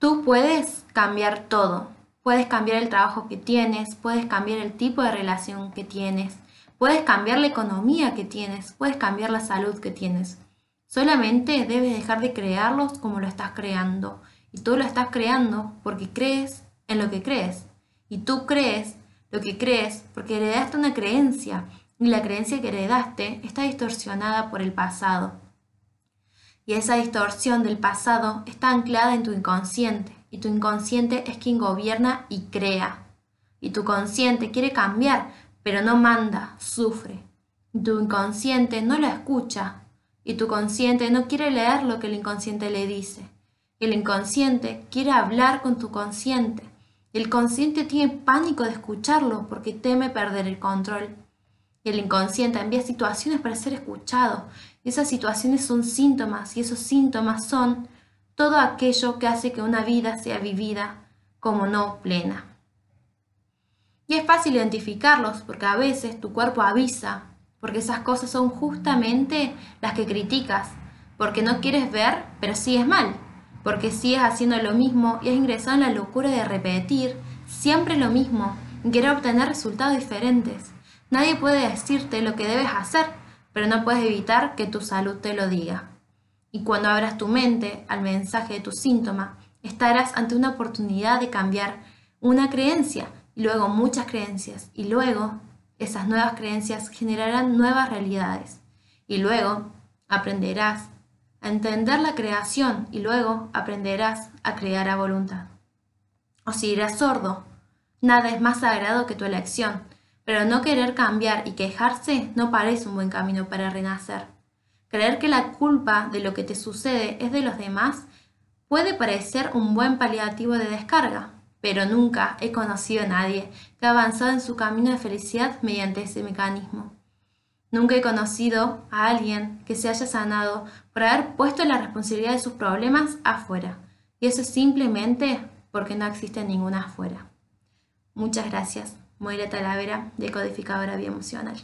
Tú 0.00 0.24
puedes 0.24 0.86
cambiar 0.94 1.40
todo. 1.40 1.90
Puedes 2.22 2.46
cambiar 2.46 2.82
el 2.82 2.88
trabajo 2.88 3.28
que 3.28 3.36
tienes, 3.36 3.96
puedes 3.96 4.24
cambiar 4.24 4.58
el 4.58 4.72
tipo 4.72 5.02
de 5.02 5.10
relación 5.10 5.72
que 5.72 5.84
tienes, 5.84 6.36
puedes 6.78 7.02
cambiar 7.02 7.38
la 7.38 7.48
economía 7.48 8.14
que 8.14 8.24
tienes, 8.24 8.72
puedes 8.72 8.96
cambiar 8.96 9.28
la 9.28 9.40
salud 9.40 9.78
que 9.78 9.90
tienes. 9.90 10.38
Solamente 10.86 11.66
debes 11.66 11.94
dejar 11.94 12.22
de 12.22 12.32
crearlos 12.32 12.98
como 12.98 13.20
lo 13.20 13.26
estás 13.26 13.50
creando. 13.50 14.22
Y 14.52 14.62
tú 14.62 14.78
lo 14.78 14.84
estás 14.84 15.08
creando 15.10 15.74
porque 15.82 16.08
crees 16.08 16.62
en 16.88 16.98
lo 16.98 17.10
que 17.10 17.22
crees. 17.22 17.66
Y 18.08 18.18
tú 18.18 18.46
crees 18.46 18.96
lo 19.30 19.42
que 19.42 19.58
crees 19.58 20.04
porque 20.14 20.38
heredaste 20.38 20.78
una 20.78 20.94
creencia. 20.94 21.66
Y 21.98 22.06
la 22.06 22.22
creencia 22.22 22.62
que 22.62 22.68
heredaste 22.68 23.42
está 23.44 23.64
distorsionada 23.64 24.50
por 24.50 24.62
el 24.62 24.72
pasado. 24.72 25.39
Y 26.66 26.74
esa 26.74 26.96
distorsión 26.96 27.62
del 27.62 27.78
pasado 27.78 28.42
está 28.46 28.70
anclada 28.70 29.14
en 29.14 29.22
tu 29.22 29.32
inconsciente. 29.32 30.14
Y 30.30 30.38
tu 30.38 30.48
inconsciente 30.48 31.28
es 31.30 31.38
quien 31.38 31.58
gobierna 31.58 32.26
y 32.28 32.42
crea. 32.42 33.06
Y 33.60 33.70
tu 33.70 33.84
consciente 33.84 34.50
quiere 34.50 34.72
cambiar, 34.72 35.32
pero 35.62 35.82
no 35.82 35.96
manda, 35.96 36.54
sufre. 36.58 37.22
Y 37.72 37.82
tu 37.82 38.00
inconsciente 38.00 38.82
no 38.82 38.98
lo 38.98 39.06
escucha. 39.06 39.82
Y 40.24 40.34
tu 40.34 40.46
consciente 40.46 41.10
no 41.10 41.26
quiere 41.26 41.50
leer 41.50 41.82
lo 41.82 41.98
que 41.98 42.06
el 42.06 42.14
inconsciente 42.14 42.70
le 42.70 42.86
dice. 42.86 43.28
El 43.80 43.92
inconsciente 43.92 44.84
quiere 44.90 45.10
hablar 45.10 45.62
con 45.62 45.78
tu 45.78 45.90
consciente. 45.90 46.62
El 47.12 47.28
consciente 47.28 47.84
tiene 47.84 48.12
pánico 48.12 48.62
de 48.62 48.70
escucharlo 48.70 49.48
porque 49.48 49.72
teme 49.72 50.10
perder 50.10 50.46
el 50.46 50.58
control. 50.58 51.16
El 51.82 51.98
inconsciente 51.98 52.60
envía 52.60 52.82
situaciones 52.82 53.40
para 53.40 53.56
ser 53.56 53.72
escuchado. 53.72 54.48
Esas 54.84 55.08
situaciones 55.08 55.64
son 55.64 55.82
síntomas 55.82 56.56
y 56.56 56.60
esos 56.60 56.78
síntomas 56.78 57.46
son 57.46 57.88
todo 58.34 58.58
aquello 58.58 59.18
que 59.18 59.26
hace 59.26 59.52
que 59.52 59.62
una 59.62 59.82
vida 59.82 60.18
sea 60.18 60.38
vivida 60.38 61.08
como 61.40 61.66
no 61.66 62.00
plena. 62.02 62.44
Y 64.06 64.14
es 64.14 64.26
fácil 64.26 64.56
identificarlos 64.56 65.38
porque 65.42 65.66
a 65.66 65.76
veces 65.76 66.20
tu 66.20 66.32
cuerpo 66.32 66.62
avisa, 66.62 67.22
porque 67.60 67.78
esas 67.78 68.00
cosas 68.00 68.30
son 68.30 68.50
justamente 68.50 69.54
las 69.80 69.94
que 69.94 70.04
criticas, 70.04 70.68
porque 71.16 71.42
no 71.42 71.60
quieres 71.60 71.90
ver, 71.92 72.24
pero 72.40 72.54
sigues 72.56 72.86
mal, 72.86 73.14
porque 73.62 73.90
sigues 73.90 74.20
haciendo 74.20 74.56
lo 74.58 74.72
mismo 74.72 75.18
y 75.22 75.28
has 75.28 75.34
ingresado 75.34 75.76
en 75.76 75.82
la 75.82 75.90
locura 75.90 76.28
de 76.28 76.44
repetir 76.44 77.16
siempre 77.46 77.96
lo 77.96 78.10
mismo 78.10 78.56
y 78.84 78.90
querer 78.90 79.10
obtener 79.10 79.48
resultados 79.48 79.96
diferentes. 79.96 80.72
Nadie 81.10 81.36
puede 81.36 81.68
decirte 81.68 82.22
lo 82.22 82.36
que 82.36 82.46
debes 82.46 82.68
hacer, 82.72 83.06
pero 83.52 83.66
no 83.66 83.84
puedes 83.84 84.04
evitar 84.04 84.54
que 84.54 84.66
tu 84.66 84.80
salud 84.80 85.16
te 85.16 85.34
lo 85.34 85.48
diga. 85.48 85.90
Y 86.52 86.62
cuando 86.62 86.88
abras 86.88 87.18
tu 87.18 87.28
mente 87.28 87.84
al 87.88 88.00
mensaje 88.00 88.54
de 88.54 88.60
tu 88.60 88.72
síntoma, 88.72 89.38
estarás 89.62 90.16
ante 90.16 90.36
una 90.36 90.50
oportunidad 90.50 91.20
de 91.20 91.30
cambiar 91.30 91.82
una 92.20 92.48
creencia 92.48 93.08
y 93.34 93.42
luego 93.42 93.68
muchas 93.68 94.06
creencias 94.06 94.70
y 94.74 94.84
luego 94.84 95.40
esas 95.78 96.06
nuevas 96.06 96.34
creencias 96.34 96.88
generarán 96.88 97.56
nuevas 97.56 97.90
realidades 97.90 98.60
y 99.06 99.18
luego 99.18 99.72
aprenderás 100.08 100.90
a 101.40 101.48
entender 101.48 102.00
la 102.00 102.14
creación 102.14 102.86
y 102.90 103.00
luego 103.00 103.48
aprenderás 103.52 104.30
a 104.42 104.54
crear 104.54 104.88
a 104.88 104.96
voluntad. 104.96 105.46
O 106.44 106.52
si 106.52 106.72
eres 106.72 106.98
sordo, 106.98 107.44
nada 108.00 108.28
es 108.28 108.40
más 108.40 108.60
sagrado 108.60 109.06
que 109.06 109.14
tu 109.14 109.24
elección, 109.24 109.82
pero 110.30 110.44
no 110.44 110.62
querer 110.62 110.94
cambiar 110.94 111.48
y 111.48 111.54
quejarse 111.54 112.30
no 112.36 112.52
parece 112.52 112.88
un 112.88 112.94
buen 112.94 113.10
camino 113.10 113.48
para 113.48 113.68
renacer. 113.68 114.26
Creer 114.86 115.18
que 115.18 115.26
la 115.26 115.50
culpa 115.50 116.08
de 116.12 116.20
lo 116.20 116.34
que 116.34 116.44
te 116.44 116.54
sucede 116.54 117.18
es 117.20 117.32
de 117.32 117.40
los 117.40 117.58
demás 117.58 118.04
puede 118.68 118.94
parecer 118.94 119.50
un 119.54 119.74
buen 119.74 119.98
paliativo 119.98 120.52
de 120.52 120.70
descarga, 120.70 121.30
pero 121.60 121.84
nunca 121.84 122.36
he 122.38 122.52
conocido 122.52 123.02
a 123.02 123.08
nadie 123.08 123.50
que 123.80 123.86
ha 123.86 123.90
avanzado 123.90 124.30
en 124.30 124.40
su 124.40 124.54
camino 124.54 124.92
de 124.92 124.98
felicidad 124.98 125.60
mediante 125.62 126.04
ese 126.04 126.22
mecanismo. 126.22 126.92
Nunca 127.72 127.96
he 127.96 128.00
conocido 128.00 128.84
a 128.92 129.08
alguien 129.08 129.64
que 129.66 129.74
se 129.74 129.88
haya 129.88 130.06
sanado 130.06 130.64
por 130.92 131.02
haber 131.02 131.34
puesto 131.34 131.64
la 131.64 131.78
responsabilidad 131.78 132.34
de 132.34 132.38
sus 132.38 132.52
problemas 132.52 133.18
afuera. 133.24 133.78
Y 134.20 134.28
eso 134.28 134.42
es 134.42 134.48
simplemente 134.48 135.40
porque 135.72 135.96
no 135.96 136.06
existe 136.06 136.44
ninguna 136.44 136.82
afuera. 136.82 137.26
Muchas 138.14 138.48
gracias. 138.48 138.94
Moira 139.20 139.50
Talavera, 139.50 140.10
decodificadora 140.16 140.96
bioemocional. 140.96 141.58